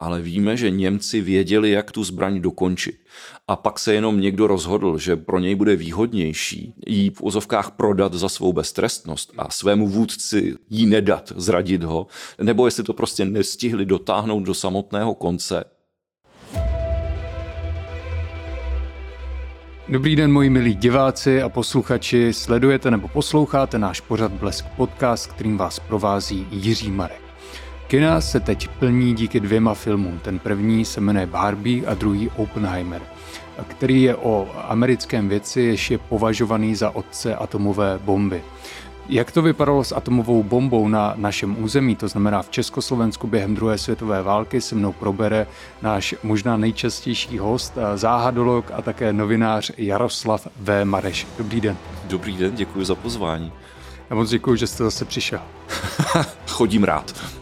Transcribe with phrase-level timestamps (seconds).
[0.00, 3.00] ale víme, že Němci věděli, jak tu zbraň dokončit.
[3.48, 8.14] A pak se jenom někdo rozhodl, že pro něj bude výhodnější jí v úzovkách prodat
[8.14, 12.06] za svou beztrestnost a svému vůdci jí nedat, zradit ho,
[12.42, 15.64] nebo jestli to prostě nestihli dotáhnout do samotného konce.
[19.88, 22.32] Dobrý den, moji milí diváci a posluchači.
[22.32, 27.29] Sledujete nebo posloucháte náš pořad Blesk podcast, kterým vás provází Jiří Marek.
[27.90, 30.18] Kina se teď plní díky dvěma filmům.
[30.18, 33.02] Ten první se jmenuje Barbie a druhý Oppenheimer,
[33.68, 38.42] který je o americkém věci, jež je považovaný za otce atomové bomby.
[39.08, 43.78] Jak to vypadalo s atomovou bombou na našem území, to znamená v Československu během druhé
[43.78, 45.46] světové války, se mnou probere
[45.82, 50.84] náš možná nejčastější host, záhadolog a také novinář Jaroslav V.
[50.84, 51.26] Mareš.
[51.38, 51.76] Dobrý den.
[52.04, 53.52] Dobrý den, děkuji za pozvání.
[54.10, 55.40] Já moc děkuji, že jste zase přišel.
[56.46, 57.39] Chodím rád.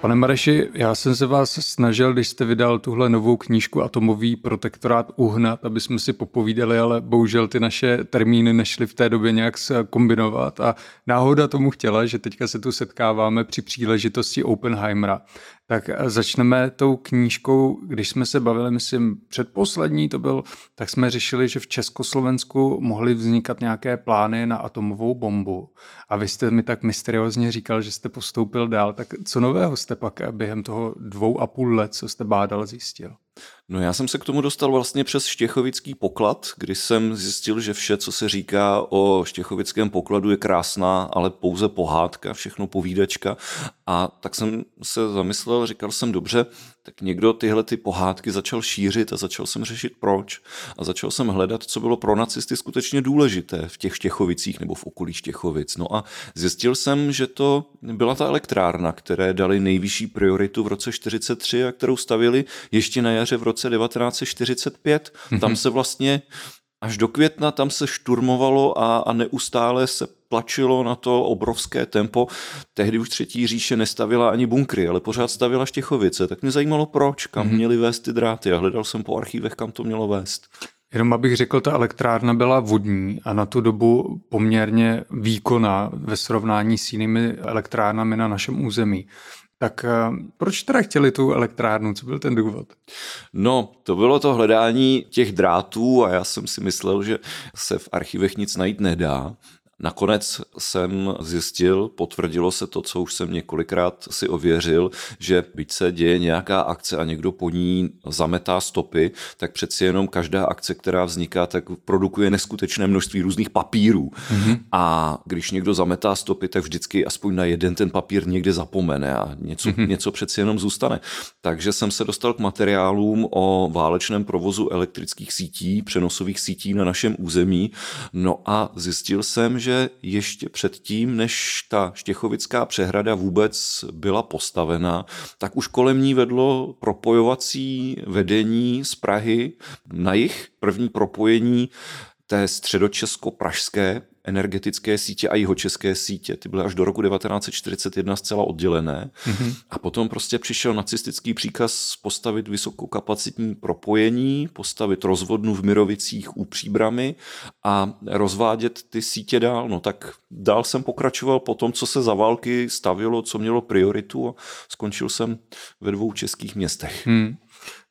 [0.00, 5.12] Pane Mareši, já jsem se vás snažil, když jste vydal tuhle novou knížku Atomový protektorát
[5.16, 9.54] uhnat, aby jsme si popovídali, ale bohužel ty naše termíny nešly v té době nějak
[9.90, 10.74] kombinovat a
[11.06, 15.22] náhoda tomu chtěla, že teďka se tu setkáváme při příležitosti Oppenheimera.
[15.70, 20.42] Tak začneme tou knížkou, když jsme se bavili, myslím, předposlední to byl,
[20.74, 25.68] tak jsme řešili, že v Československu mohly vznikat nějaké plány na atomovou bombu.
[26.08, 28.92] A vy jste mi tak mysteriózně říkal, že jste postoupil dál.
[28.92, 33.14] Tak co nového jste pak během toho dvou a půl let, co jste bádal, zjistil?
[33.72, 37.74] No já jsem se k tomu dostal vlastně přes štěchovický poklad, kdy jsem zjistil, že
[37.74, 43.36] vše, co se říká o štěchovickém pokladu je krásná, ale pouze pohádka, všechno povídačka.
[43.86, 46.46] A tak jsem se zamyslel, říkal jsem dobře,
[46.82, 50.40] tak někdo tyhle ty pohádky začal šířit a začal jsem řešit proč.
[50.78, 54.84] A začal jsem hledat, co bylo pro nacisty skutečně důležité v těch Štěchovicích nebo v
[54.84, 55.76] okolí Štěchovic.
[55.76, 60.92] No a zjistil jsem, že to byla ta elektrárna, které dali nejvyšší prioritu v roce
[60.92, 65.12] 43 a kterou stavili ještě na jaře v roce 1945.
[65.30, 65.40] Mm-hmm.
[65.40, 66.22] Tam se vlastně
[66.80, 72.26] až do května tam se šturmovalo a, a neustále se tlačilo na to obrovské tempo.
[72.74, 76.28] Tehdy už třetí říše nestavila ani bunkry, ale pořád stavila Štěchovice.
[76.28, 77.54] Tak mě zajímalo, proč, kam mm-hmm.
[77.54, 80.46] měli vést ty dráty a hledal jsem po archívech, kam to mělo vést.
[80.92, 86.78] Jenom abych řekl, ta elektrárna byla vodní a na tu dobu poměrně výkonná ve srovnání
[86.78, 89.06] s jinými elektrárnami na našem území.
[89.58, 89.88] Tak eh,
[90.36, 91.94] proč teda chtěli tu elektrárnu?
[91.94, 92.68] Co byl ten důvod?
[93.32, 97.18] No, to bylo to hledání těch drátů a já jsem si myslel, že
[97.56, 99.36] se v archivech nic najít nedá.
[99.80, 105.92] Nakonec jsem zjistil, potvrdilo se to, co už jsem několikrát si ověřil, že byť se
[105.92, 111.04] děje nějaká akce a někdo po ní zametá stopy, tak přeci jenom každá akce, která
[111.04, 114.10] vzniká, tak produkuje neskutečné množství různých papírů.
[114.10, 114.58] Mm-hmm.
[114.72, 119.36] A když někdo zametá stopy, tak vždycky aspoň na jeden ten papír někde zapomene a
[119.38, 119.88] něco, mm-hmm.
[119.88, 121.00] něco přeci jenom zůstane.
[121.40, 127.16] Takže jsem se dostal k materiálům o válečném provozu elektrických sítí, přenosových sítí na našem
[127.18, 127.70] území.
[128.12, 135.06] No a zjistil jsem, že že ještě předtím, než ta Štěchovická přehrada vůbec byla postavena,
[135.38, 139.52] tak už kolem ní vedlo propojovací vedení z Prahy
[139.92, 140.48] na jich.
[140.60, 141.68] První propojení
[142.30, 146.36] té středočesko-pražské energetické sítě a jihočeské sítě.
[146.36, 149.10] Ty byly až do roku 1941 zcela oddělené.
[149.24, 149.54] Mm-hmm.
[149.70, 157.14] A potom prostě přišel nacistický příkaz postavit vysokokapacitní propojení, postavit rozvodnu v Mirovicích u Příbramy
[157.64, 159.68] a rozvádět ty sítě dál.
[159.68, 164.28] No tak dál jsem pokračoval po tom, co se za války stavilo, co mělo prioritu
[164.28, 164.34] a
[164.68, 165.38] skončil jsem
[165.80, 167.06] ve dvou českých městech.
[167.06, 167.36] Hmm.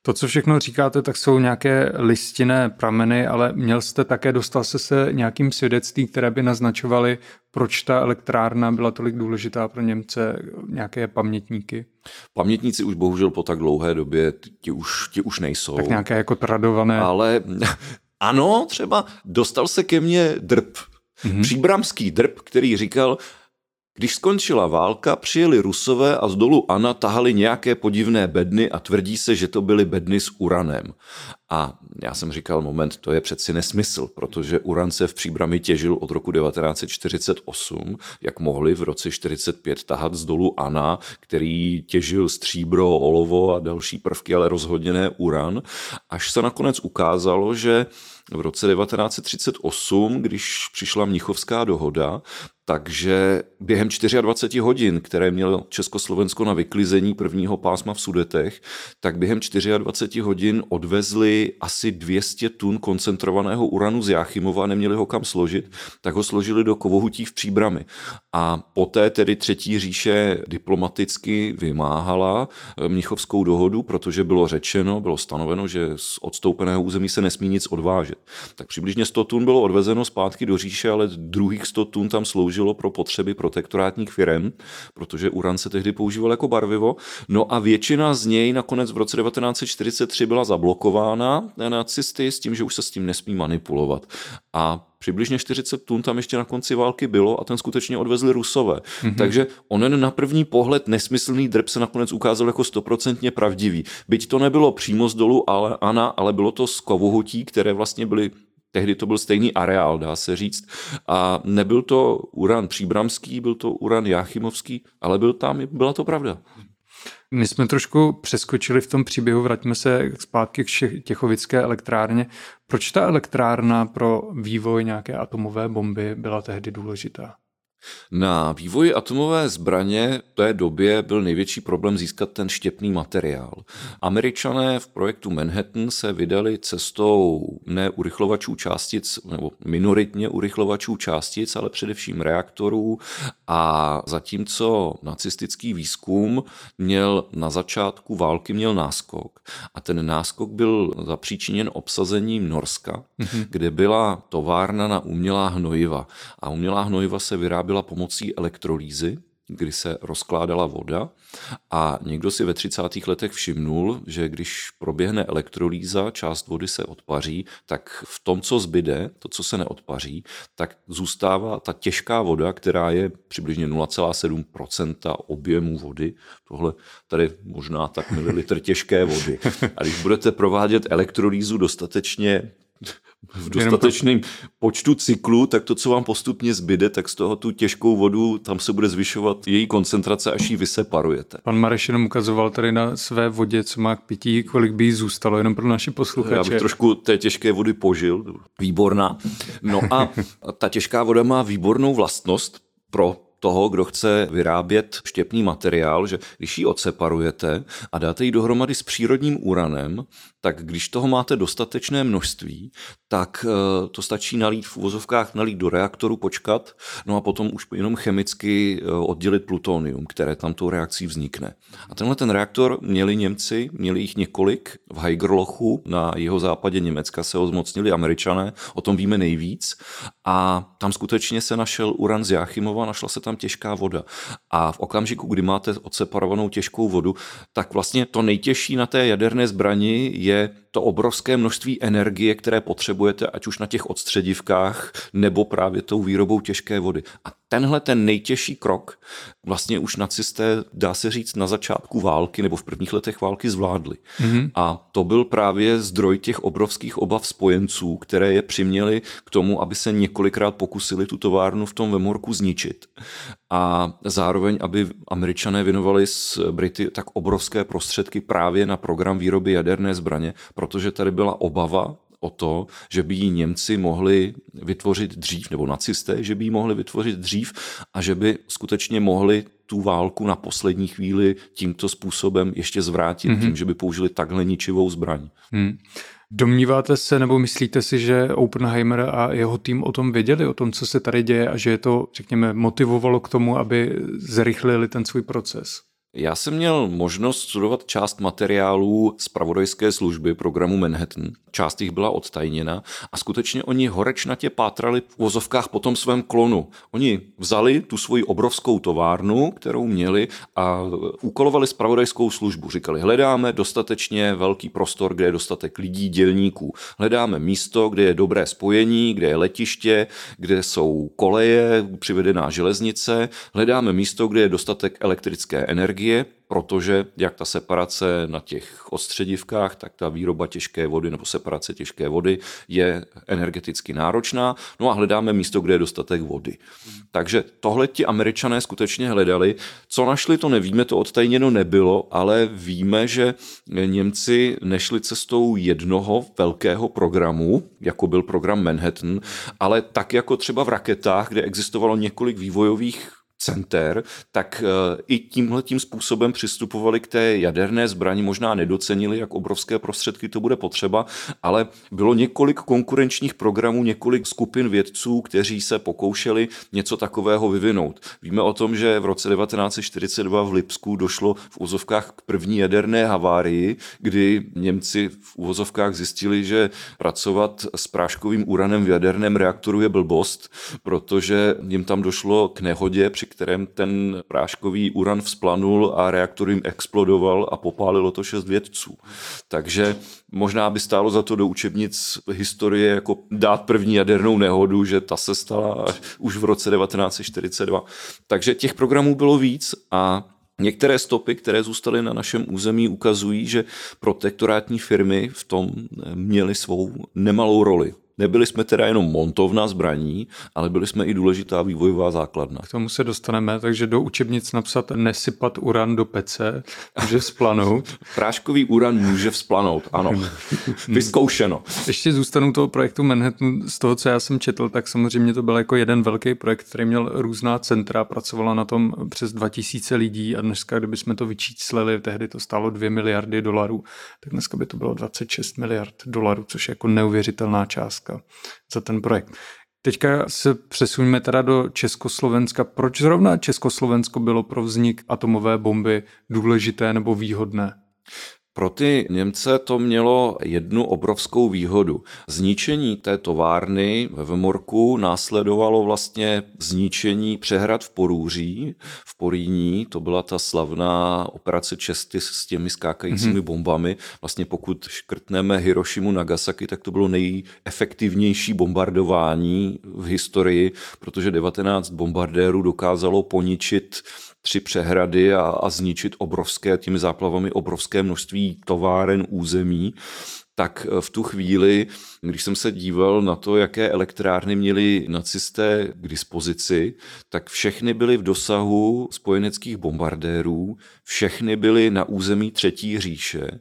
[0.02, 4.80] To, co všechno říkáte, tak jsou nějaké listinné prameny, ale měl jste také, dostal se
[4.80, 7.18] se nějakým svědectví, které by naznačovaly,
[7.52, 10.40] proč ta elektrárna byla tolik důležitá pro Němce,
[10.70, 11.86] nějaké pamětníky?
[12.34, 15.76] Pamětníci už bohužel po tak dlouhé době, ti už, ti už nejsou.
[15.76, 17.00] Tak nějaké jako tradované.
[17.00, 17.44] Ale
[18.20, 20.78] ano, třeba dostal se ke mně drb.
[21.24, 21.42] Mm-hmm.
[21.42, 23.18] Příbramský drb, který říkal,
[24.00, 29.18] když skončila válka, přijeli Rusové a z dolu Ana tahali nějaké podivné bedny a tvrdí
[29.18, 30.84] se, že to byly bedny s uranem.
[31.50, 35.98] A já jsem říkal, moment, to je přeci nesmysl, protože uran se v příbrami těžil
[36.02, 42.98] od roku 1948, jak mohli v roce 45 tahat z dolu Ana, který těžil stříbro,
[42.98, 45.62] olovo a další prvky, ale rozhodně ne uran,
[46.10, 47.86] až se nakonec ukázalo, že
[48.32, 52.22] v roce 1938, když přišla Mnichovská dohoda,
[52.70, 53.90] Takže během
[54.22, 58.62] 24 hodin, které mělo Československo na vyklizení prvního pásma v Sudetech,
[59.00, 59.40] tak během
[59.78, 65.72] 24 hodin odvezli asi 200 tun koncentrovaného uranu z Jáchymova neměli ho kam složit,
[66.02, 67.86] tak ho složili do kovohutí v Příbrami.
[68.34, 72.50] A poté tedy Třetí říše diplomaticky vymáhala
[72.88, 78.18] Mnichovskou dohodu, protože bylo řečeno, bylo stanoveno, že z odstoupeného území se nesmí nic odvážet.
[78.56, 82.59] Tak přibližně 100 tun bylo odvezeno zpátky do říše, ale druhých 100 tun tam sloužilo
[82.74, 84.52] pro potřeby protektorátních firm,
[84.94, 86.96] protože uran se tehdy používal jako barvivo.
[87.30, 92.64] No a většina z něj nakonec v roce 1943 byla zablokována nacisty s tím, že
[92.64, 94.06] už se s tím nesmí manipulovat.
[94.54, 98.74] A Přibližně 40 tun tam ještě na konci války bylo a ten skutečně odvezli Rusové.
[98.76, 99.16] Mm-hmm.
[99.16, 103.84] Takže onen na první pohled nesmyslný drb se nakonec ukázal jako stoprocentně pravdivý.
[104.08, 108.06] Byť to nebylo přímo z dolu ale, Ana, ale bylo to z kovohutí, které vlastně
[108.06, 108.32] byly
[108.72, 110.68] Tehdy to byl stejný areál, dá se říct.
[111.08, 116.38] A nebyl to uran příbramský, byl to uran jáchymovský, ale byl tam, byla to pravda.
[117.32, 120.68] My jsme trošku přeskočili v tom příběhu, vraťme se zpátky k
[121.04, 122.28] Těchovické elektrárně.
[122.68, 127.36] Proč ta elektrárna pro vývoj nějaké atomové bomby byla tehdy důležitá?
[128.12, 133.54] Na vývoji atomové zbraně v té době byl největší problém získat ten štěpný materiál.
[134.02, 141.70] Američané v projektu Manhattan se vydali cestou ne urychlovačů částic, nebo minoritně urychlovačů částic, ale
[141.70, 142.98] především reaktorů
[143.48, 146.44] a zatímco nacistický výzkum
[146.78, 149.40] měl na začátku války měl náskok
[149.76, 153.46] a ten náskok byl zapříčiněn obsazením Norska, mm-hmm.
[153.50, 156.08] kde byla továrna na umělá hnojiva
[156.40, 159.18] a umělá hnojiva se vyrábí vyráběla pomocí elektrolýzy,
[159.48, 161.10] kdy se rozkládala voda
[161.72, 163.08] a někdo si ve 30.
[163.08, 169.10] letech všimnul, že když proběhne elektrolýza, část vody se odpaří, tak v tom, co zbyde,
[169.20, 170.24] to, co se neodpaří,
[170.56, 176.14] tak zůstává ta těžká voda, která je přibližně 0,7% objemu vody.
[176.48, 176.74] Tohle
[177.08, 179.40] tady možná tak mililitr těžké vody.
[179.78, 182.52] A když budete provádět elektrolýzu dostatečně
[183.36, 184.22] v dostatečném
[184.60, 188.60] počtu cyklů, tak to, co vám postupně zbyde, tak z toho tu těžkou vodu, tam
[188.60, 191.38] se bude zvyšovat její koncentrace, až ji vyseparujete.
[191.44, 194.92] Pan Mareš jenom ukazoval tady na své vodě, co má k pití, kolik by jí
[194.92, 196.36] zůstalo, jenom pro naše posluchače.
[196.36, 199.18] Já bych trošku té těžké vody požil, výborná.
[199.62, 200.10] No a
[200.58, 202.60] ta těžká voda má výbornou vlastnost
[202.92, 208.76] pro toho, kdo chce vyrábět štěpný materiál, že když ji odseparujete a dáte ji dohromady
[208.76, 210.06] s přírodním uranem,
[210.42, 212.72] tak když toho máte dostatečné množství,
[213.08, 216.76] tak eh, to stačí nalít v uvozovkách, nalít do reaktoru, počkat,
[217.06, 221.56] no a potom už jenom chemicky eh, oddělit plutonium, které tam tou reakcí vznikne.
[221.90, 227.24] A tenhle ten reaktor měli Němci, měli jich několik v Heigerlochu na jeho západě Německa
[227.24, 229.76] se ho zmocnili američané, o tom víme nejvíc
[230.26, 234.04] a tam skutečně se našel uran z Jáchymova, našla se tam těžká voda.
[234.52, 237.16] A v okamžiku, kdy máte odseparovanou těžkou vodu,
[237.54, 242.62] tak vlastně to nejtěžší na té jaderné zbrani je je to obrovské množství energie, které
[242.62, 247.04] potřebujete, ať už na těch odstředivkách, nebo právě tou výrobou těžké vody.
[247.26, 249.00] A tenhle ten nejtěžší krok
[249.46, 253.96] vlastně už nacisté, dá se říct, na začátku války nebo v prvních letech války zvládli.
[254.20, 254.52] Mm-hmm.
[254.56, 259.76] A to byl právě zdroj těch obrovských obav spojenců, které je přiměli k tomu, aby
[259.76, 262.86] se několikrát pokusili tu továrnu v tom Vemorku zničit.
[263.50, 269.94] A zároveň, aby američané věnovali s Brity tak obrovské prostředky právě na program výroby jaderné
[269.94, 275.66] zbraně, protože tady byla obava o to, že by ji Němci mohli vytvořit dřív, nebo
[275.66, 277.54] nacisté, že by ji mohli vytvořit dřív
[277.94, 283.42] a že by skutečně mohli tu válku na poslední chvíli tímto způsobem ještě zvrátit, mm-hmm.
[283.42, 285.30] tím, že by použili takhle ničivou zbraň.
[285.52, 285.78] Mm.
[286.32, 290.72] Domníváte se nebo myslíte si, že Oppenheimer a jeho tým o tom věděli, o tom,
[290.72, 295.06] co se tady děje a že je to, řekněme, motivovalo k tomu, aby zrychlili ten
[295.06, 295.89] svůj proces?
[296.14, 301.32] Já jsem měl možnost studovat část materiálů z pravodajské služby programu Manhattan.
[301.52, 306.68] Část jich byla odtajněna a skutečně oni horečnatě pátrali v vozovkách po tom svém klonu.
[306.92, 310.82] Oni vzali tu svoji obrovskou továrnu, kterou měli a
[311.22, 312.70] úkolovali spravodajskou službu.
[312.70, 316.74] Říkali, hledáme dostatečně velký prostor, kde je dostatek lidí, dělníků.
[317.00, 323.30] Hledáme místo, kde je dobré spojení, kde je letiště, kde jsou koleje, přivedená železnice.
[323.54, 329.92] Hledáme místo, kde je dostatek elektrické energie, protože jak ta separace na těch ostředivkách, tak
[329.96, 334.56] ta výroba těžké vody nebo separace těžké vody je energeticky náročná.
[334.80, 336.58] No a hledáme místo, kde je dostatek vody.
[337.12, 339.56] Takže tohle ti američané skutečně hledali.
[339.88, 343.34] Co našli, to nevíme, to odtajněno nebylo, ale víme, že
[343.86, 349.20] Němci nešli cestou jednoho velkého programu, jako byl program Manhattan,
[349.60, 355.64] ale tak jako třeba v raketách, kde existovalo několik vývojových center, tak eh, i tímhle
[355.64, 361.06] tím způsobem přistupovali k té jaderné zbrani, možná nedocenili, jak obrovské prostředky to bude potřeba,
[361.44, 368.00] ale bylo několik konkurenčních programů, několik skupin vědců, kteří se pokoušeli něco takového vyvinout.
[368.22, 373.06] Víme o tom, že v roce 1942 v Lipsku došlo v úzovkách k první jaderné
[373.06, 379.90] havárii, kdy Němci v úvozovkách zjistili, že pracovat s práškovým uranem v jaderném reaktoru je
[379.90, 380.50] blbost,
[380.84, 386.62] protože jim tam došlo k nehodě, při kterém ten práškový uran vzplanul a reaktor jim
[386.64, 388.98] explodoval a popálilo to šest vědců.
[389.48, 389.96] Takže
[390.32, 395.18] možná by stálo za to do učebnic historie jako dát první jadernou nehodu, že ta
[395.18, 395.86] se stala
[396.20, 397.84] už v roce 1942.
[398.28, 400.24] Takže těch programů bylo víc a
[400.62, 403.64] Některé stopy, které zůstaly na našem území, ukazují, že
[404.00, 405.72] protektorátní firmy v tom
[406.14, 407.94] měly svou nemalou roli.
[408.20, 412.60] Nebyli jsme teda jenom montovna zbraní, ale byli jsme i důležitá vývojová základna.
[412.64, 416.64] K tomu se dostaneme, takže do učebnic napsat nesypat uran do pece,
[417.02, 417.86] může vzplanout.
[418.16, 420.12] Práškový uran může vzplanout, ano.
[420.88, 421.64] Vyzkoušeno.
[421.88, 425.58] Ještě zůstanu toho projektu Manhattan, z toho, co já jsem četl, tak samozřejmě to byl
[425.58, 430.42] jako jeden velký projekt, který měl různá centra, pracovala na tom přes 2000 lidí a
[430.42, 433.84] dneska, kdybychom to vyčíslili, tehdy to stálo 2 miliardy dolarů,
[434.20, 438.22] tak dneska by to bylo 26 miliard dolarů, což je jako neuvěřitelná částka částka
[438.74, 439.38] za ten projekt.
[439.82, 442.64] Teďka se přesuneme teda do Československa.
[442.64, 447.74] Proč zrovna Československo bylo pro vznik atomové bomby důležité nebo výhodné?
[448.60, 452.04] Pro ty Němce to mělo jednu obrovskou výhodu.
[452.28, 458.76] Zničení té továrny ve Vemorku následovalo vlastně zničení přehrad v Porůří,
[459.06, 463.44] v Poríní, to byla ta slavná operace Česty s těmi skákajícími mm-hmm.
[463.44, 463.98] bombami.
[464.22, 472.62] Vlastně pokud škrtneme Hirošimu Nagasaki, tak to bylo nejefektivnější bombardování v historii, protože 19 bombardérů
[472.62, 474.02] dokázalo poničit
[474.42, 479.94] tři přehrady a, a zničit obrovské, těmi záplavami obrovské množství továren území,
[480.60, 481.88] tak eh, v tu chvíli,
[482.22, 486.94] když jsem se díval na to, jaké elektrárny měli nacisté k dispozici,
[487.30, 493.60] tak všechny byly v dosahu spojeneckých bombardérů, všechny byly na území Třetí říše.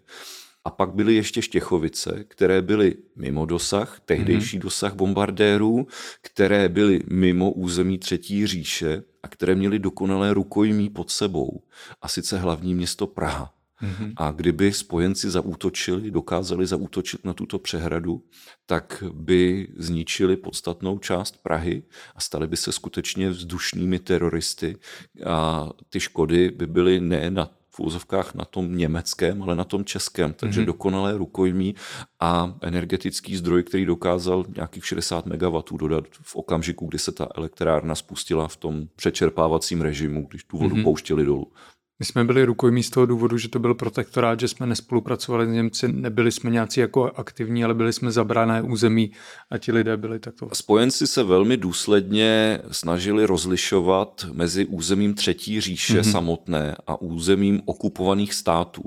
[0.64, 4.62] A pak byly ještě Štěchovice, které byly mimo dosah, tehdejší mm-hmm.
[4.62, 5.86] dosah bombardérů,
[6.22, 11.62] které byly mimo území Třetí říše a které měly dokonalé rukojmí pod sebou.
[12.02, 13.54] A sice hlavní město Praha.
[13.82, 14.12] Mm-hmm.
[14.16, 18.24] A kdyby spojenci zaútočili, dokázali zaútočit na tuto přehradu,
[18.66, 21.82] tak by zničili podstatnou část Prahy
[22.14, 24.76] a stali by se skutečně vzdušnými teroristy.
[25.26, 29.84] A ty škody by byly ne na v úzovkách na tom německém, ale na tom
[29.84, 30.32] českém.
[30.32, 30.66] Takže mm-hmm.
[30.66, 31.74] dokonalé rukojmí
[32.20, 37.94] a energetický zdroj, který dokázal nějakých 60 MW dodat v okamžiku, kdy se ta elektrárna
[37.94, 40.84] spustila v tom přečerpávacím režimu, když tu vodu mm-hmm.
[40.84, 41.52] pouštěli dolů.
[42.00, 45.50] My jsme byli rukojmí z toho důvodu, že to byl protektorát, že jsme nespolupracovali s
[45.50, 49.10] Němci, nebyli jsme nějací jako aktivní, ale byli jsme zabrané území
[49.50, 50.48] a ti lidé byli takto.
[50.52, 56.12] Spojenci se velmi důsledně snažili rozlišovat mezi územím Třetí říše mm-hmm.
[56.12, 58.82] samotné a územím okupovaných států.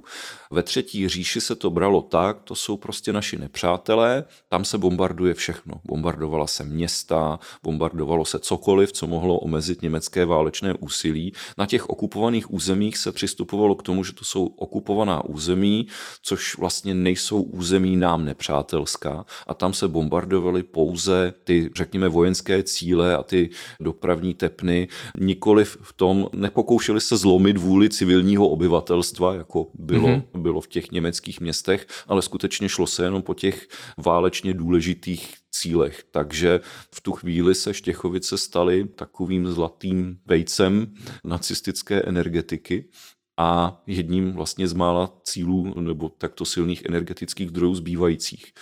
[0.52, 5.34] Ve Třetí říši se to bralo tak, to jsou prostě naši nepřátelé, tam se bombarduje
[5.34, 5.74] všechno.
[5.86, 11.34] Bombardovala se města, bombardovalo se cokoliv, co mohlo omezit německé válečné úsilí.
[11.58, 15.88] Na těch okupovaných územích se přistupovalo k tomu, že to jsou okupovaná území,
[16.22, 23.16] což vlastně nejsou území nám nepřátelská a tam se bombardovaly pouze ty, řekněme, vojenské cíle
[23.16, 24.88] a ty dopravní tepny,
[25.20, 30.41] nikoliv v tom, nepokoušeli se zlomit vůli civilního obyvatelstva, jako bylo, mm-hmm.
[30.42, 33.68] Bylo v těch německých městech, ale skutečně šlo se jenom po těch
[33.98, 36.04] válečně důležitých cílech.
[36.12, 36.60] Takže
[36.96, 40.94] v tu chvíli se Štěchovice staly takovým zlatým vejcem
[41.24, 42.90] nacistické energetiky
[43.38, 48.54] a jedním vlastně z mála cílů nebo takto silných energetických zdrojů zbývajících.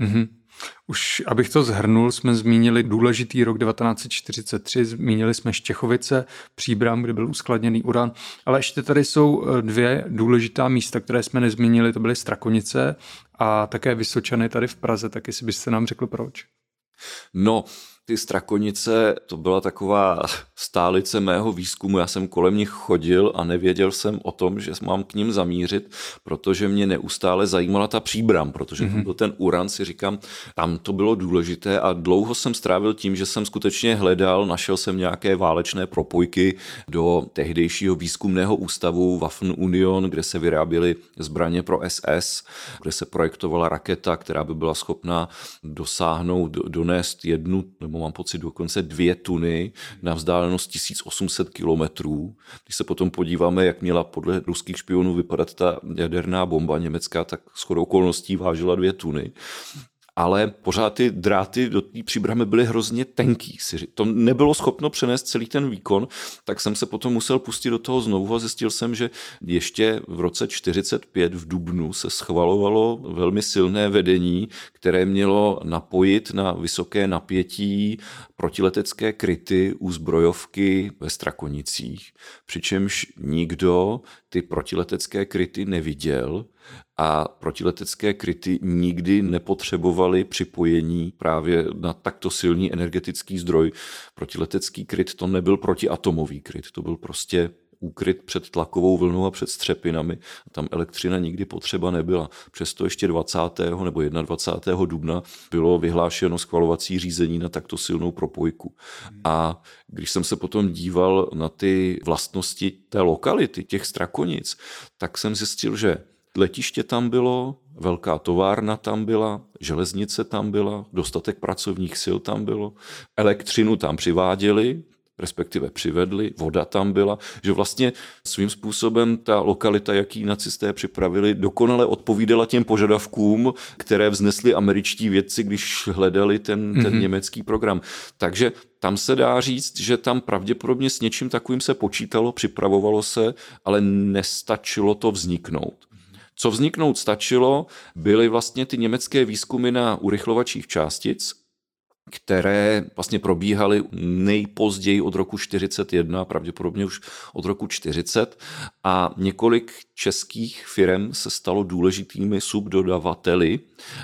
[0.00, 0.28] Mm-hmm.
[0.86, 7.28] Už abych to zhrnul, jsme zmínili důležitý rok 1943, zmínili jsme Štěchovice, Příbram, kde byl
[7.28, 8.12] uskladněný uran,
[8.46, 12.96] ale ještě tady jsou eh, dvě důležitá místa, které jsme nezmínili, to byly Strakonice
[13.38, 16.44] a také Vysočany tady v Praze, tak jestli byste nám řekl proč.
[17.34, 17.64] No,
[18.06, 20.22] ty strakonice, to byla taková
[20.56, 21.98] stálice mého výzkumu.
[21.98, 25.90] Já jsem kolem nich chodil a nevěděl jsem o tom, že mám k ním zamířit,
[26.24, 29.02] protože mě neustále zajímala ta příbram, protože mm-hmm.
[29.02, 30.18] byl ten uran, si říkám,
[30.54, 34.98] tam to bylo důležité a dlouho jsem strávil tím, že jsem skutečně hledal, našel jsem
[34.98, 36.56] nějaké válečné propojky
[36.88, 42.44] do tehdejšího výzkumného ústavu Waffen Union, kde se vyráběly zbraně pro SS,
[42.82, 45.28] kde se projektovala raketa, která by byla schopná
[45.62, 49.72] dosáhnout, donést jednu nebo nebo mám pocit dokonce dvě tuny
[50.02, 52.36] na vzdálenost 1800 kilometrů.
[52.64, 57.40] Když se potom podíváme, jak měla podle ruských špionů vypadat ta jaderná bomba německá, tak
[57.56, 59.32] shodou okolností vážila dvě tuny
[60.16, 63.58] ale pořád ty dráty do té příbramy byly hrozně tenký.
[63.94, 66.08] To nebylo schopno přenést celý ten výkon,
[66.44, 69.10] tak jsem se potom musel pustit do toho znovu a zjistil jsem, že
[69.46, 76.52] ještě v roce 45 v Dubnu se schvalovalo velmi silné vedení, které mělo napojit na
[76.52, 77.98] vysoké napětí
[78.36, 82.12] protiletecké kryty u zbrojovky ve Strakonicích,
[82.46, 86.46] přičemž nikdo ty protiletecké kryty neviděl
[86.96, 93.72] a protiletecké kryty nikdy nepotřebovaly připojení právě na takto silný energetický zdroj.
[94.14, 97.50] Protiletecký kryt to nebyl protiatomový kryt, to byl prostě
[97.86, 100.18] úkryt před tlakovou vlnou a před střepinami.
[100.46, 102.30] A tam elektřina nikdy potřeba nebyla.
[102.52, 103.38] Přesto ještě 20.
[103.84, 104.84] nebo 21.
[104.84, 108.74] dubna bylo vyhlášeno schvalovací řízení na takto silnou propojku.
[109.24, 114.56] A když jsem se potom díval na ty vlastnosti té lokality, těch strakonic,
[114.98, 115.98] tak jsem zjistil, že
[116.36, 122.72] letiště tam bylo, velká továrna tam byla, železnice tam byla, dostatek pracovních sil tam bylo,
[123.16, 124.82] elektřinu tam přiváděli,
[125.18, 127.92] respektive přivedli, voda tam byla, že vlastně
[128.26, 135.42] svým způsobem ta lokalita, jaký nacisté připravili, dokonale odpovídala těm požadavkům, které vznesli američtí vědci,
[135.42, 137.00] když hledali ten, ten mm-hmm.
[137.00, 137.80] německý program.
[138.18, 143.34] Takže tam se dá říct, že tam pravděpodobně s něčím takovým se počítalo, připravovalo se,
[143.64, 145.86] ale nestačilo to vzniknout.
[146.36, 151.45] Co vzniknout stačilo, byly vlastně ty německé výzkumy na urychlovačích částic,
[152.10, 157.00] které vlastně probíhaly nejpozději od roku 41, pravděpodobně už
[157.32, 158.38] od roku 40
[158.88, 163.60] a několik českých firm se stalo důležitými subdodavateli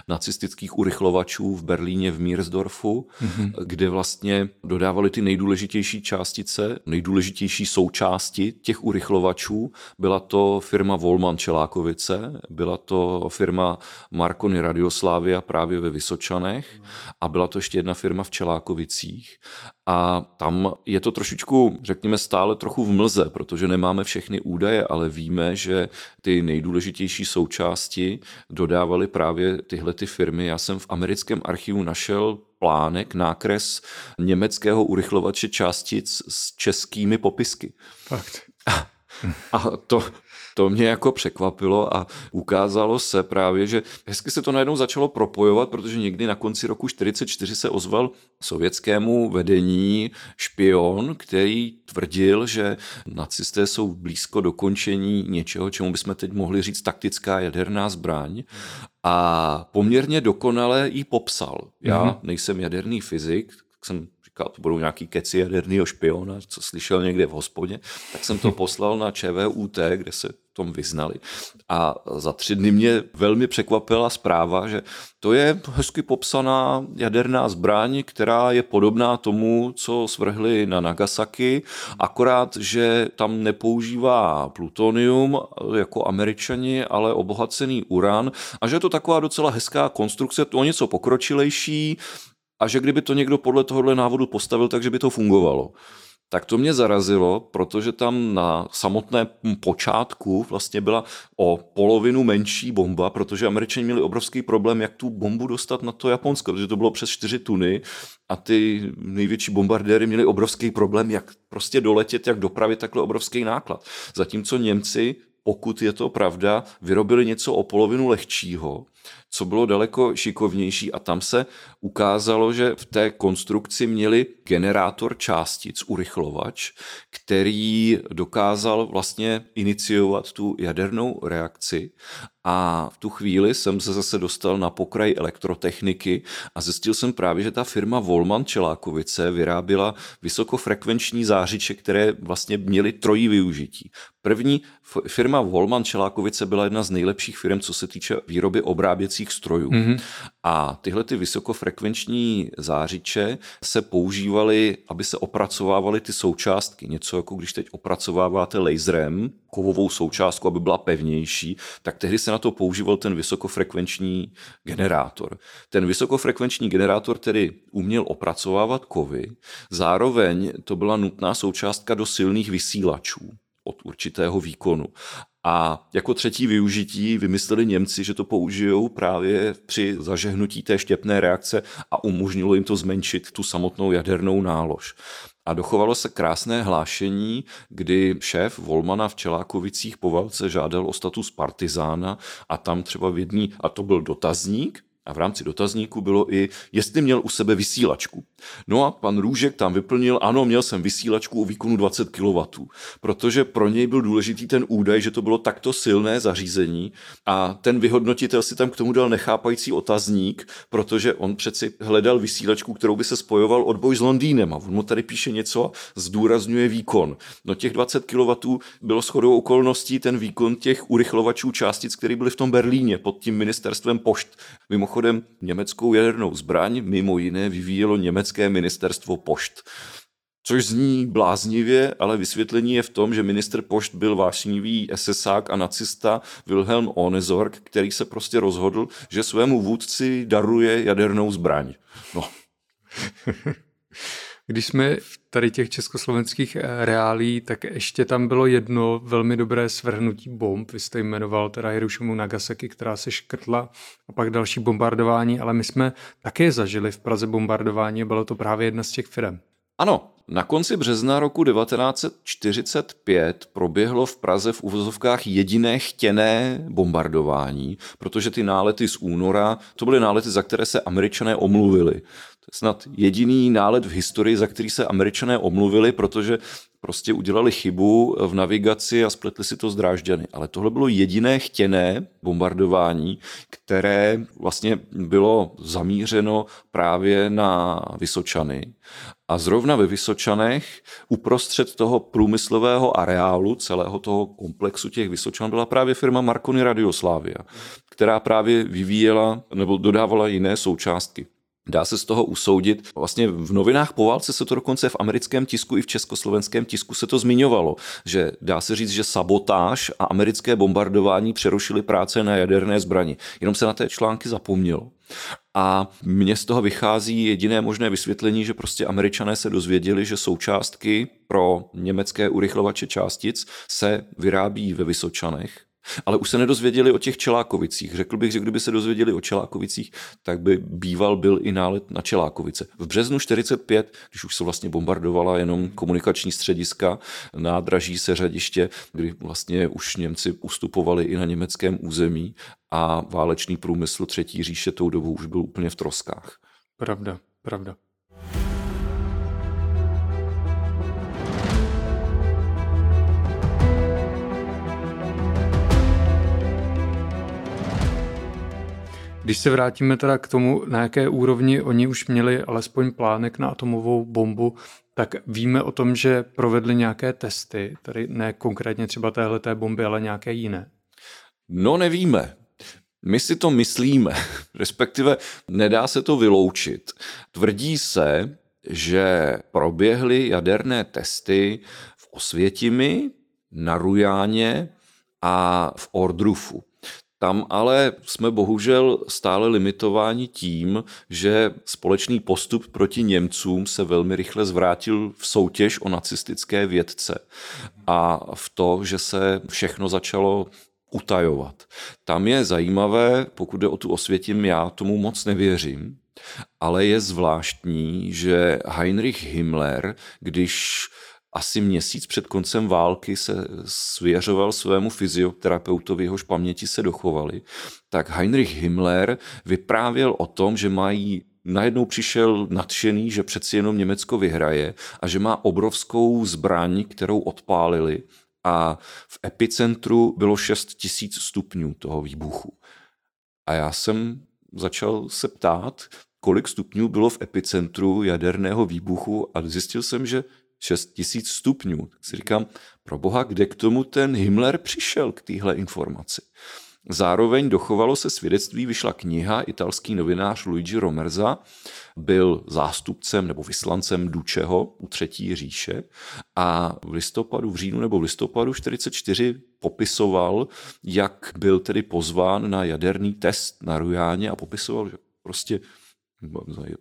[0.09, 3.53] nacistických urychlovačů v Berlíně v Mírsdorfu, mm-hmm.
[3.65, 9.73] kde vlastně dodávali ty nejdůležitější částice, nejdůležitější součásti těch urychlovačů.
[9.99, 13.79] Byla to firma Volman Čelákovice, byla to firma
[14.11, 16.81] Marconi Radioslávia právě ve Vysočanech
[17.21, 19.37] a byla to ještě jedna firma v Čelákovicích.
[19.87, 25.09] A tam je to trošičku, řekněme, stále trochu v mlze, protože nemáme všechny údaje, ale
[25.09, 25.89] víme, že
[26.21, 30.47] ty nejdůležitější součásti dodávaly právě tyhle ty firmy.
[30.47, 33.83] Já jsem v americkém archivu našel plánek, nákres
[34.19, 37.73] německého urychlovače částic s českými popisky.
[37.97, 38.43] Fakt.
[39.53, 40.05] A to,
[40.55, 45.69] to mě jako překvapilo a ukázalo se právě, že hezky se to najednou začalo propojovat,
[45.69, 48.11] protože někdy na konci roku 44 se ozval
[48.43, 56.63] sovětskému vedení špion, který tvrdil, že nacisté jsou blízko dokončení něčeho, čemu bychom teď mohli
[56.63, 58.43] říct taktická jaderná zbraň
[59.03, 61.69] a poměrně dokonale ji popsal.
[61.81, 62.19] Já mm-hmm.
[62.23, 67.27] nejsem jaderný fyzik, tak jsem říkal, to budou nějaký keci jaderného špiona, co slyšel někde
[67.27, 67.81] v hospodě,
[68.13, 71.15] tak jsem to poslal na ČVUT, kde se v tom vyznali.
[71.69, 74.83] A za tři dny mě velmi překvapila zpráva, že
[75.21, 81.63] to je hezky popsaná jaderná zbraň, která je podobná tomu, co svrhli na Nagasaki,
[81.99, 85.41] akorát, že tam nepoužívá plutonium
[85.77, 90.65] jako američani, ale obohacený uran a že je to taková docela hezká konstrukce, to o
[90.65, 91.99] něco pokročilejší,
[92.63, 95.73] a že kdyby to někdo podle tohohle návodu postavil, takže by to fungovalo.
[96.29, 99.27] Tak to mě zarazilo, protože tam na samotné
[99.61, 101.05] počátku vlastně byla
[101.37, 106.09] o polovinu menší bomba, protože američani měli obrovský problém, jak tu bombu dostat na to
[106.09, 107.81] Japonsko, protože to bylo přes 4 tuny
[108.29, 113.85] a ty největší bombardéry měli obrovský problém, jak prostě doletět, jak dopravit takhle obrovský náklad.
[114.15, 118.87] Zatímco Němci pokud je to pravda, vyrobili něco o polovinu lehčího,
[119.35, 121.47] co bylo daleko šikovnější a tam se
[121.81, 126.73] ukázalo, že v té konstrukci měli generátor částic, urychlovač,
[127.11, 131.91] který dokázal vlastně iniciovat tu jadernou reakci
[132.45, 136.23] a v tu chvíli jsem se zase dostal na pokraj elektrotechniky
[136.55, 142.93] a zjistil jsem právě, že ta firma Volman Čelákovice vyráběla vysokofrekvenční zářiče, které vlastně měly
[142.93, 143.91] trojí využití.
[144.23, 144.63] První
[145.09, 148.83] firma Volman Čelákovice byla jedna z nejlepších firm, co se týče výroby obrázků
[149.23, 149.71] vyráběcích strojů.
[149.71, 150.01] Mm-hmm.
[150.43, 156.89] A tyhle ty vysokofrekvenční zářiče se používaly, aby se opracovávaly ty součástky.
[156.89, 162.39] Něco jako když teď opracováváte laserem kovovou součástku, aby byla pevnější, tak tehdy se na
[162.39, 164.33] to používal ten vysokofrekvenční
[164.65, 165.39] generátor.
[165.71, 169.31] Ten vysokofrekvenční generátor tedy uměl opracovávat kovy,
[169.71, 173.31] zároveň to byla nutná součástka do silných vysílačů
[173.65, 174.87] od určitého výkonu.
[175.45, 181.63] A jako třetí využití vymysleli Němci, že to použijou právě při zažehnutí té štěpné reakce
[181.91, 184.95] a umožnilo jim to zmenšit tu samotnou jadernou nálož.
[185.47, 191.31] A dochovalo se krásné hlášení, kdy šéf Volmana v Čelákovicích po válce žádal o status
[191.31, 196.35] partizána a tam třeba v jedný, a to byl dotazník, a v rámci dotazníku bylo
[196.35, 198.25] i, jestli měl u sebe vysílačku.
[198.69, 202.39] No a pan Růžek tam vyplnil, ano, měl jsem vysílačku o výkonu 20 kW,
[203.01, 206.93] protože pro něj byl důležitý ten údaj, že to bylo takto silné zařízení
[207.27, 212.75] a ten vyhodnotitel si tam k tomu dal nechápající otazník, protože on přeci hledal vysílačku,
[212.75, 217.17] kterou by se spojoval odboj s Londýnem a on mu tady píše něco zdůrazňuje výkon.
[217.45, 222.37] No těch 20 kW bylo shodou okolností ten výkon těch urychlovačů částic, které byly v
[222.37, 224.29] tom Berlíně pod tím ministerstvem pošt.
[224.71, 224.92] Mimochodem
[225.41, 229.63] německou jadernou zbraň mimo jiné vyvíjelo německé ministerstvo pošt.
[230.45, 235.57] Což zní bláznivě, ale vysvětlení je v tom, že minister pošt byl vášnivý SSák a
[235.57, 241.75] nacista Wilhelm Onesorg, který se prostě rozhodl, že svému vůdci daruje jadernou zbraň.
[242.15, 242.29] No.
[244.47, 249.69] Když jsme v tady těch československých eh, reálí, tak ještě tam bylo jedno velmi dobré
[249.69, 250.73] svrhnutí bomb.
[250.73, 253.69] Vy jste jmenoval teda Hirošimu Nagasaki, která se škrtla
[254.09, 255.93] a pak další bombardování, ale my jsme
[256.23, 259.39] také zažili v Praze bombardování a bylo to právě jedna z těch firm.
[259.79, 268.31] Ano, na konci března roku 1945 proběhlo v Praze v uvozovkách jediné chtěné bombardování, protože
[268.31, 272.03] ty nálety z února, to byly nálety, za které se američané omluvili.
[272.43, 276.39] Je snad jediný nálet v historii, za který se američané omluvili, protože
[276.81, 280.27] prostě udělali chybu v navigaci a spletli si to z Drážďany.
[280.33, 283.19] Ale tohle bylo jediné chtěné bombardování,
[283.51, 288.75] které vlastně bylo zamířeno právě na Vysočany.
[289.29, 295.95] A zrovna ve Vysočanech, uprostřed toho průmyslového areálu, celého toho komplexu těch Vysočan, byla právě
[295.95, 297.39] firma Marconi Radioslávia,
[297.91, 301.27] která právě vyvíjela nebo dodávala jiné součástky.
[301.69, 302.89] Dá se z toho usoudit.
[302.95, 306.95] Vlastně v novinách po válce se to dokonce v americkém tisku i v československém tisku
[306.95, 312.37] se to zmiňovalo, že dá se říct, že sabotáž a americké bombardování přerušily práce na
[312.37, 313.17] jaderné zbrani.
[313.41, 314.91] Jenom se na té články zapomnělo.
[315.55, 321.09] A mně z toho vychází jediné možné vysvětlení, že prostě američané se dozvěděli, že součástky
[321.29, 325.72] pro německé urychlovače částic se vyrábí ve Vysočanech
[326.07, 327.95] ale už se nedozvěděli o těch Čelákovicích.
[327.95, 329.93] Řekl bych, že kdyby se dozvěděli o Čelákovicích,
[330.23, 332.67] tak by býval byl i nálet na Čelákovice.
[332.79, 336.99] V březnu 45, když už se vlastně bombardovala jenom komunikační střediska,
[337.37, 342.35] nádraží se řadiště, kdy vlastně už Němci ustupovali i na německém území
[342.71, 346.39] a válečný průmysl Třetí říše tou dobou už byl úplně v troskách.
[346.77, 347.77] Pravda, pravda.
[359.25, 363.49] Když se vrátíme teda k tomu, na jaké úrovni oni už měli alespoň plánek na
[363.49, 364.57] atomovou bombu,
[364.95, 370.01] tak víme o tom, že provedli nějaké testy, tady ne konkrétně třeba téhle bomby, ale
[370.01, 370.71] nějaké jiné.
[371.49, 372.37] No nevíme.
[373.05, 374.13] My si to myslíme,
[374.55, 375.17] respektive
[375.49, 376.91] nedá se to vyloučit.
[377.31, 378.39] Tvrdí se,
[378.71, 381.61] že proběhly jaderné testy
[381.97, 383.11] v Osvětimi,
[383.53, 384.69] na Rujáně
[385.23, 386.65] a v Ordrufu.
[387.23, 394.47] Tam ale jsme bohužel stále limitováni tím, že společný postup proti Němcům se velmi rychle
[394.47, 397.19] zvrátil v soutěž o nacistické vědce
[397.87, 400.47] a v to, že se všechno začalo
[400.91, 401.63] utajovat.
[402.05, 405.99] Tam je zajímavé, pokud jde o tu osvětím, já tomu moc nevěřím,
[406.61, 410.87] ale je zvláštní, že Heinrich Himmler, když
[411.33, 417.43] asi měsíc před koncem války se svěřoval svému fyzioterapeutovi, jehož paměti se dochovaly,
[417.91, 424.19] tak Heinrich Himmler vyprávěl o tom, že mají najednou přišel nadšený, že přeci jenom Německo
[424.19, 428.03] vyhraje a že má obrovskou zbraň, kterou odpálili
[428.45, 432.59] a v epicentru bylo 6 tisíc stupňů toho výbuchu.
[433.47, 435.83] A já jsem začal se ptát,
[436.21, 440.25] kolik stupňů bylo v epicentru jaderného výbuchu a zjistil jsem, že
[440.63, 441.87] 6 tisíc stupňů.
[441.87, 442.47] Tak si říkám,
[442.85, 446.23] pro boha, kde k tomu ten Himmler přišel k téhle informaci?
[446.89, 451.39] Zároveň dochovalo se svědectví, vyšla kniha, italský novinář Luigi Romerza,
[451.97, 455.83] byl zástupcem nebo vyslancem Dučeho u Třetí říše
[456.37, 460.49] a v listopadu, v říjnu nebo v listopadu 44 popisoval,
[460.85, 465.61] jak byl tedy pozván na jaderný test na Rujáně a popisoval, že prostě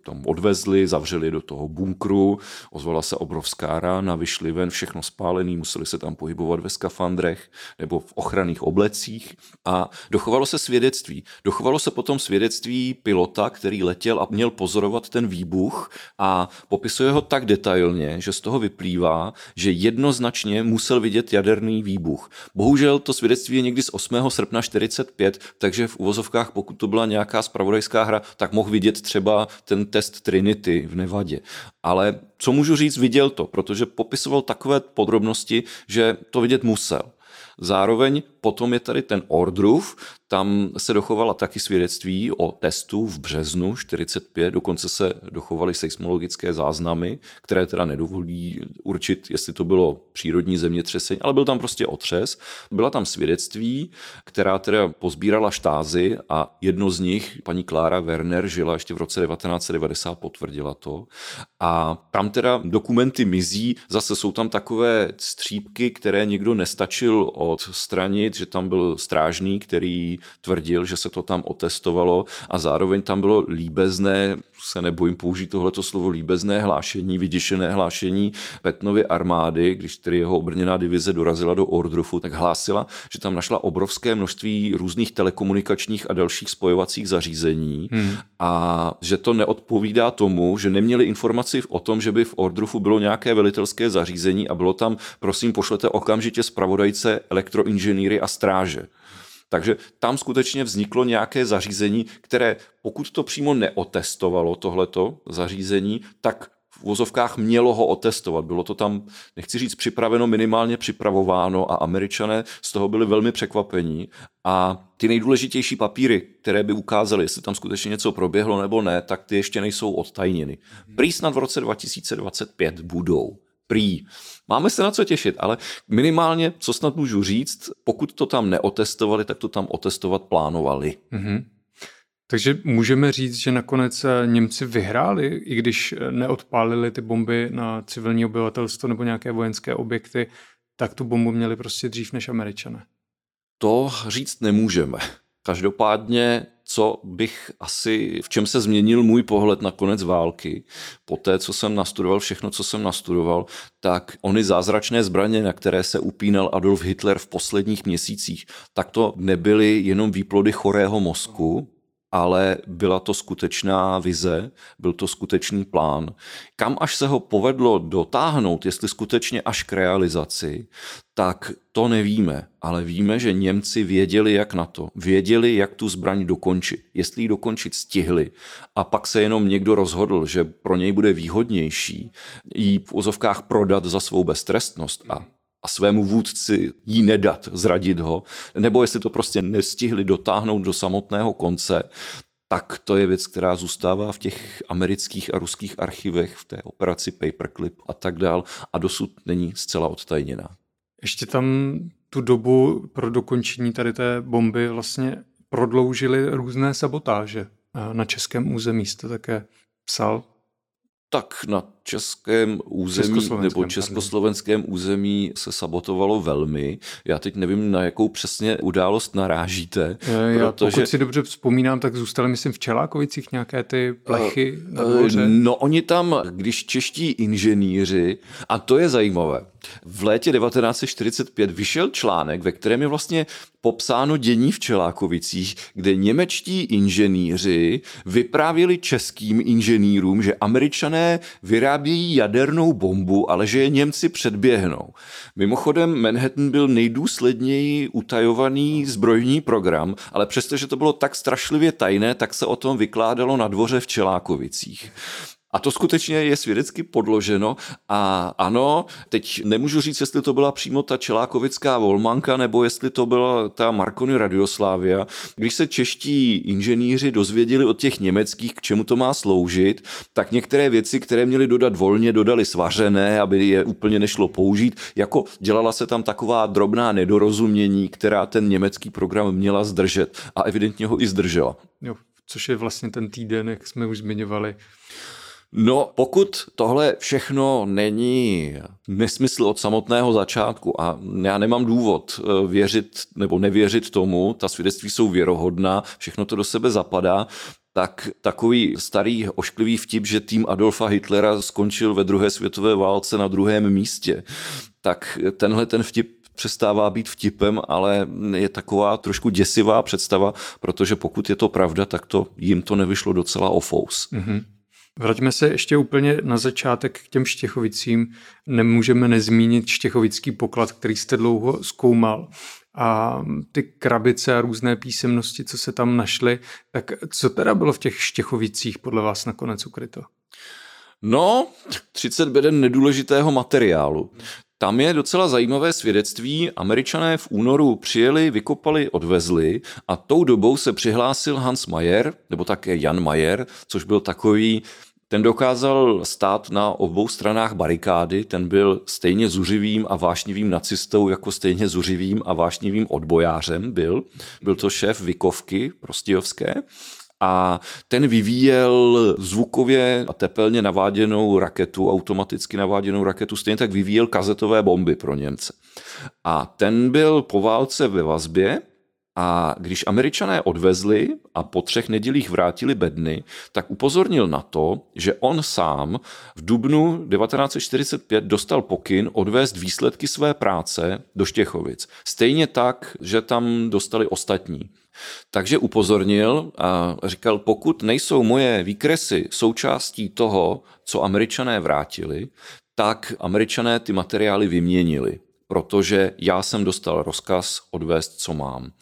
[0.04, 2.38] tam odvezli, zavřeli do toho bunkru,
[2.70, 8.00] ozvala se obrovská rána, vyšli ven, všechno spálený, museli se tam pohybovat ve skafandrech nebo
[8.00, 11.24] v ochranných oblecích a dochovalo se svědectví.
[11.44, 17.20] Dochovalo se potom svědectví pilota, který letěl a měl pozorovat ten výbuch a popisuje ho
[17.20, 22.30] tak detailně, že z toho vyplývá, že jednoznačně musel vidět jaderný výbuch.
[22.54, 24.30] Bohužel to svědectví je někdy z 8.
[24.30, 29.31] srpna 45, takže v uvozovkách, pokud to byla nějaká spravodajská hra, tak mohl vidět třeba
[29.32, 31.40] třeba ten test Trinity v Nevadě.
[31.82, 37.02] Ale co můžu říct, viděl to, protože popisoval takové podrobnosti, že to vidět musel.
[37.58, 39.96] Zároveň potom je tady ten Ordruf,
[40.28, 47.18] tam se dochovala taky svědectví o testu v březnu 45, dokonce se dochovaly seismologické záznamy,
[47.42, 52.38] které teda nedovolí určit, jestli to bylo přírodní zemětřesení, ale byl tam prostě otřes.
[52.70, 53.90] Byla tam svědectví,
[54.24, 59.26] která teda pozbírala štázy a jedno z nich, paní Klára Werner, žila ještě v roce
[59.26, 61.06] 1990, potvrdila to.
[61.60, 68.46] A tam teda dokumenty mizí, zase jsou tam takové střípky, které někdo nestačil odstranit, že
[68.46, 74.36] tam byl strážný, který tvrdil, že se to tam otestovalo a zároveň tam bylo líbezné,
[74.64, 80.76] se nebojím použít tohleto slovo, líbezné hlášení, vyděšené hlášení Petnovy armády, když tedy jeho obrněná
[80.76, 86.50] divize dorazila do Ordrufu, tak hlásila, že tam našla obrovské množství různých telekomunikačních a dalších
[86.50, 88.16] spojovacích zařízení hmm.
[88.38, 92.98] a že to neodpovídá tomu, že neměli informaci o tom, že by v Ordrufu bylo
[92.98, 98.86] nějaké velitelské zařízení a bylo tam, prosím, pošlete okamžitě zpravodajce elektroinženýry a stráže.
[99.48, 106.82] Takže tam skutečně vzniklo nějaké zařízení, které pokud to přímo neotestovalo tohleto zařízení, tak v
[106.82, 108.44] vozovkách mělo ho otestovat.
[108.44, 109.06] Bylo to tam,
[109.36, 114.08] nechci říct připraveno, minimálně připravováno a američané z toho byli velmi překvapení.
[114.44, 119.24] A ty nejdůležitější papíry, které by ukázaly, jestli tam skutečně něco proběhlo nebo ne, tak
[119.24, 120.58] ty ještě nejsou odtajněny.
[120.96, 123.36] Prý snad v roce 2025 budou
[123.72, 124.04] prý.
[124.48, 125.56] Máme se na co těšit, ale
[125.88, 130.96] minimálně, co snad můžu říct, pokud to tam neotestovali, tak to tam otestovat plánovali.
[131.12, 131.44] Mm-hmm.
[132.26, 137.82] Takže můžeme říct, že nakonec eh, Němci vyhráli, i když eh, neodpálili ty bomby na
[137.82, 140.26] civilní obyvatelstvo nebo nějaké vojenské objekty,
[140.76, 142.86] tak tu bombu měli prostě dřív než Američané.
[143.58, 144.98] To říct nemůžeme.
[145.42, 150.64] Každopádně, co bych asi, v čem se změnil můj pohled na konec války,
[151.04, 153.46] po té, co jsem nastudoval všechno, co jsem nastudoval,
[153.80, 159.14] tak ony zázračné zbraně, na které se upínal Adolf Hitler v posledních měsících, tak to
[159.16, 161.68] nebyly jenom výplody chorého mozku,
[162.12, 166.14] ale byla to skutečná vize, byl to skutečný plán.
[166.56, 170.66] Kam až se ho povedlo dotáhnout, jestli skutečně až k realizaci,
[171.14, 174.88] tak to nevíme, ale víme, že Němci věděli, jak na to.
[174.94, 176.80] Věděli, jak tu zbraň dokončit.
[176.94, 178.30] Jestli ji dokončit stihli
[178.76, 182.12] a pak se jenom někdo rozhodl, že pro něj bude výhodnější
[182.54, 185.26] ji v ozovkách prodat za svou beztrestnost a
[185.62, 188.22] a svému vůdci jí nedat, zradit ho,
[188.58, 191.82] nebo jestli to prostě nestihli dotáhnout do samotného konce,
[192.48, 197.12] tak to je věc, která zůstává v těch amerických a ruských archivech, v té operaci
[197.12, 200.48] Paperclip a tak dál a dosud není zcela odtajněná.
[201.02, 201.78] Ještě tam
[202.10, 207.46] tu dobu pro dokončení tady té bomby vlastně prodloužili různé sabotáže
[207.92, 208.86] na českém území.
[208.86, 209.46] Jste také
[209.84, 210.22] psal?
[211.12, 216.78] Tak na českém území nebo československém území se sabotovalo velmi.
[217.04, 219.98] Já teď nevím, na jakou přesně událost narážíte.
[220.38, 220.70] Já, protože...
[220.70, 225.28] Pokud si dobře vzpomínám, tak zůstaly, myslím, v Čelákovicích nějaké ty plechy uh, na dvoře.
[225.28, 229.46] No oni tam, když čeští inženýři, a to je zajímavé,
[229.84, 233.26] v létě 1945 vyšel článek, ve kterém je vlastně
[233.60, 243.30] popsáno dění v Čelákovicích, kde němečtí inženýři vyprávěli českým inženýrům, že američané vyrábějí jadernou bombu,
[243.30, 244.92] ale že je Němci předběhnou.
[245.36, 252.34] Mimochodem Manhattan byl nejdůsledněji utajovaný zbrojní program, ale přestože to bylo tak strašlivě tajné, tak
[252.34, 254.92] se o tom vykládalo na dvoře v Čelákovicích.
[255.52, 257.56] A to skutečně je svědecky podloženo
[257.88, 263.06] a ano, teď nemůžu říct, jestli to byla přímo ta Čelákovická Volmanka, nebo jestli to
[263.06, 265.06] byla ta Marconi Radioslávia.
[265.36, 270.70] Když se čeští inženýři dozvěděli od těch německých, k čemu to má sloužit, tak některé
[270.70, 274.80] věci, které měli dodat volně, dodali svařené, aby je úplně nešlo použít.
[274.96, 280.86] Jako dělala se tam taková drobná nedorozumění, která ten německý program měla zdržet a evidentně
[280.86, 281.56] ho i zdržela.
[281.80, 281.94] Jo,
[282.26, 284.56] což je vlastně ten týden, jak jsme už zmiňovali.
[285.54, 288.54] No, pokud tohle všechno není
[288.88, 294.90] nesmysl od samotného začátku a já nemám důvod eh, věřit nebo nevěřit tomu, ta svědectví
[294.90, 297.26] jsou věrohodná, všechno to do sebe zapadá,
[297.72, 303.28] tak takový starý ošklivý vtip, že tým Adolfa Hitlera skončil ve druhé světové válce na
[303.28, 304.22] druhém místě,
[304.80, 311.30] tak tenhle ten vtip přestává být vtipem, ale je taková trošku děsivá představa, protože pokud
[311.30, 314.08] je to pravda, tak to jim to nevyšlo docela ofous.
[314.12, 314.44] Mm-hmm.
[314.98, 318.14] Vraťme se ještě úplně na začátek k těm Štěchovicím.
[318.46, 322.28] Nemůžeme nezmínit Štěchovický poklad, který jste dlouho zkoumal.
[322.74, 323.20] A
[323.52, 326.38] ty krabice a různé písemnosti, co se tam našly,
[326.70, 330.02] tak co teda bylo v těch Štěchovicích podle vás nakonec ukryto?
[331.02, 331.46] No,
[331.92, 334.10] 30 beden nedůležitého materiálu.
[334.62, 336.50] Tam je docela zajímavé svědectví.
[336.50, 342.76] Američané v únoru přijeli, vykopali, odvezli a tou dobou se přihlásil Hans Mayer, nebo také
[342.76, 344.62] Jan Mayer, což byl takový
[345.08, 351.32] ten dokázal stát na obou stranách barikády, ten byl stejně zuřivým a vášnivým nacistou, jako
[351.32, 354.02] stejně zuřivým a vášnivým odbojářem byl.
[354.42, 356.54] Byl to šéf Vikovky prostějovské
[357.22, 364.62] a ten vyvíjel zvukově a tepelně naváděnou raketu, automaticky naváděnou raketu, stejně tak vyvíjel kazetové
[364.62, 365.52] bomby pro Němce.
[366.24, 368.62] A ten byl po válce ve vazbě
[369.16, 375.14] a když američané odvezli a po třech nedělích vrátili bedny, tak upozornil na to, že
[375.14, 376.00] on sám
[376.36, 381.88] v dubnu 1945 dostal pokyn odvést výsledky své práce do Štěchovic.
[382.08, 384.70] Stejně tak, že tam dostali ostatní.
[385.30, 392.28] Takže upozornil a říkal, pokud nejsou moje výkresy součástí toho, co američané vrátili,
[392.74, 395.20] tak američané ty materiály vyměnili
[395.52, 398.72] protože já jsem dostal rozkaz odvést, co mám.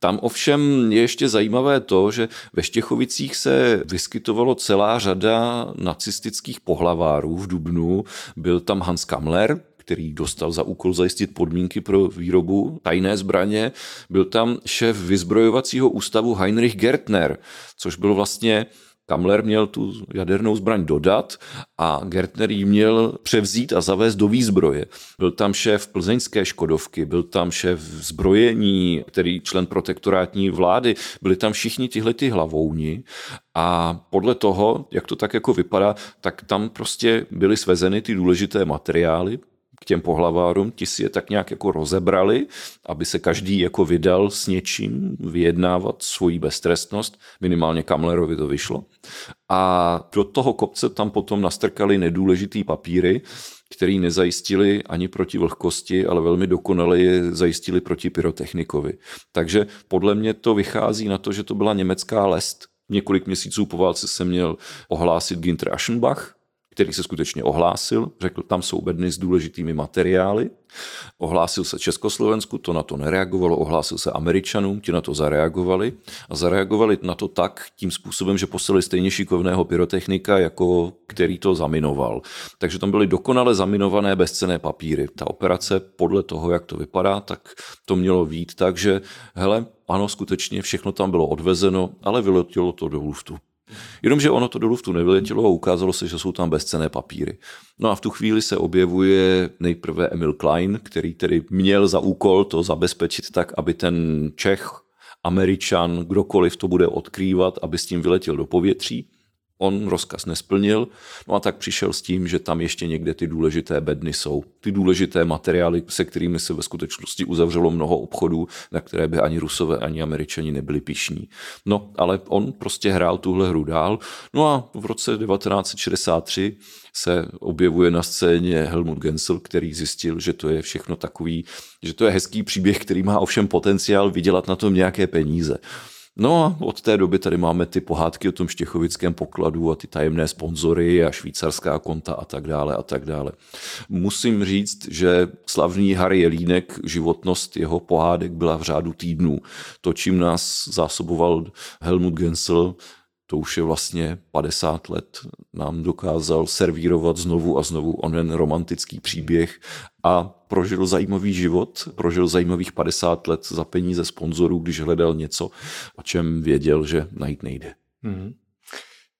[0.00, 7.36] Tam ovšem je ještě zajímavé to, že ve Štěchovicích se vyskytovalo celá řada nacistických pohlavárů
[7.36, 8.04] v Dubnu.
[8.36, 13.72] Byl tam Hans Kamler, který dostal za úkol zajistit podmínky pro výrobu tajné zbraně.
[14.10, 17.38] Byl tam šéf vyzbrojovacího ústavu Heinrich Gertner,
[17.76, 18.66] což byl vlastně
[19.06, 21.36] Kamler měl tu jadernou zbraň dodat
[21.78, 24.86] a Gertner ji měl převzít a zavést do výzbroje.
[25.18, 31.52] Byl tam šéf plzeňské Škodovky, byl tam šéf zbrojení, který člen protektorátní vlády, byli tam
[31.52, 33.04] všichni tihle ty hlavouni
[33.54, 38.64] a podle toho, jak to tak jako vypadá, tak tam prostě byly svezeny ty důležité
[38.64, 39.38] materiály,
[39.80, 42.46] k těm pohlavárům, ti si je tak nějak jako rozebrali,
[42.86, 48.84] aby se každý jako vydal s něčím vyjednávat svoji beztrestnost, minimálně Kamlerovi to vyšlo.
[49.48, 53.22] A do toho kopce tam potom nastrkali nedůležitý papíry,
[53.76, 58.98] který nezajistili ani proti vlhkosti, ale velmi dokonale je zajistili proti pyrotechnikovi.
[59.32, 62.66] Takže podle mě to vychází na to, že to byla německá lest.
[62.88, 64.56] Několik měsíců po válce se měl
[64.88, 66.34] ohlásit Ginter Aschenbach,
[66.74, 70.50] který se skutečně ohlásil, řekl, tam jsou bedny s důležitými materiály.
[71.18, 75.92] Ohlásil se Československu, to na to nereagovalo, ohlásil se Američanům, ti na to zareagovali
[76.28, 81.54] a zareagovali na to tak tím způsobem, že poslali stejně šikovného pyrotechnika, jako který to
[81.54, 82.22] zaminoval.
[82.58, 85.06] Takže tam byly dokonale zaminované bezcené papíry.
[85.16, 87.48] Ta operace podle toho, jak to vypadá, tak
[87.84, 89.00] to mělo vít tak, že
[89.34, 93.36] hele, ano, skutečně všechno tam bylo odvezeno, ale vyletělo to do luftu.
[94.02, 97.38] Jenomže ono to do luftu nevyletělo a ukázalo se, že jsou tam bezcené papíry.
[97.78, 102.44] No a v tu chvíli se objevuje nejprve Emil Klein, který tedy měl za úkol
[102.44, 104.70] to zabezpečit tak, aby ten Čech,
[105.24, 109.08] Američan, kdokoliv to bude odkrývat, aby s tím vyletěl do povětří.
[109.58, 110.88] On rozkaz nesplnil,
[111.28, 114.44] no a tak přišel s tím, že tam ještě někde ty důležité bedny jsou.
[114.60, 119.38] Ty důležité materiály, se kterými se ve skutečnosti uzavřelo mnoho obchodů, na které by ani
[119.38, 121.28] Rusové, ani Američani nebyli pišní.
[121.66, 123.98] No, ale on prostě hrál tuhle hru dál.
[124.34, 126.56] No a v roce 1963
[126.96, 131.44] se objevuje na scéně Helmut Gensel, který zjistil, že to je všechno takový,
[131.82, 135.58] že to je hezký příběh, který má ovšem potenciál vydělat na tom nějaké peníze.
[136.16, 139.86] No a od té doby tady máme ty pohádky o tom štěchovickém pokladu a ty
[139.86, 143.32] tajemné sponzory a švýcarská konta a tak dále a tak dále.
[143.88, 149.38] Musím říct, že slavný Harry Jelínek, životnost jeho pohádek byla v řádu týdnů.
[149.80, 151.44] To, čím nás zásoboval
[151.80, 152.74] Helmut Gensel,
[153.26, 155.18] to už je vlastně 50 let,
[155.54, 159.60] nám dokázal servírovat znovu a znovu onen romantický příběh
[160.02, 165.50] a prožil zajímavý život, prožil zajímavých 50 let za peníze sponzorů, když hledal něco,
[165.96, 167.74] o čem věděl, že najít nejde.
[168.02, 168.34] Hmm.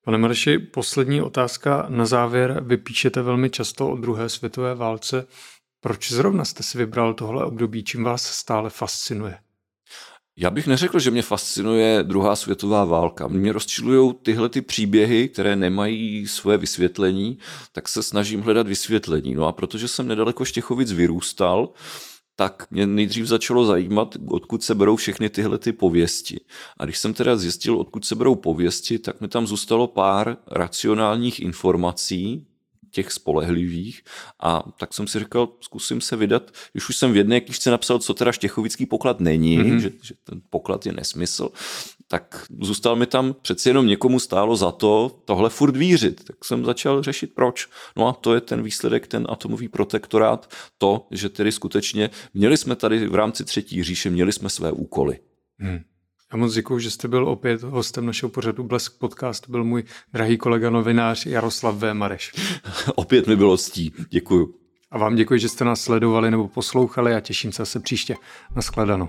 [0.04, 2.62] Pane Marši, poslední otázka na závěr.
[2.66, 5.26] Vy píšete velmi často o druhé světové válce.
[5.80, 9.38] Proč zrovna jste si vybral tohle období, čím vás stále fascinuje?
[10.36, 13.26] Já bych neřekl, že mě fascinuje druhá světová válka.
[13.28, 17.38] Mě rozčilují tyhle ty příběhy, které nemají své vysvětlení,
[17.72, 19.34] tak se snažím hledat vysvětlení.
[19.34, 21.68] No a protože jsem nedaleko Štěchovic vyrůstal,
[22.36, 26.40] tak mě nejdřív začalo zajímat, odkud se berou všechny tyhle ty pověsti.
[26.78, 31.40] A když jsem teda zjistil, odkud se berou pověsti, tak mi tam zůstalo pár racionálních
[31.40, 32.46] informací,
[32.94, 34.02] těch spolehlivých
[34.42, 37.98] a tak jsem si říkal, zkusím se vydat, když už jsem v jedné knižce napsal,
[37.98, 39.76] co teda štěchovický poklad není, mm-hmm.
[39.76, 41.48] že, že ten poklad je nesmysl,
[42.08, 46.24] tak zůstal mi tam přeci jenom někomu stálo za to tohle furt vířit.
[46.24, 47.68] Tak jsem začal řešit proč.
[47.96, 52.76] No a to je ten výsledek, ten atomový protektorát, to, že tedy skutečně měli jsme
[52.76, 55.18] tady v rámci třetí říše, měli jsme své úkoly.
[55.58, 55.80] Hmm.
[56.32, 59.48] Já moc děkuji, že jste byl opět hostem našeho pořadu Blesk Podcast.
[59.48, 61.94] Byl můj drahý kolega novinář Jaroslav V.
[61.94, 62.32] Mareš.
[62.94, 63.92] opět mi bylo ctí.
[64.10, 64.54] Děkuji.
[64.90, 68.14] A vám děkuji, že jste nás sledovali nebo poslouchali a těším se zase příště.
[68.56, 69.08] Naschledanou.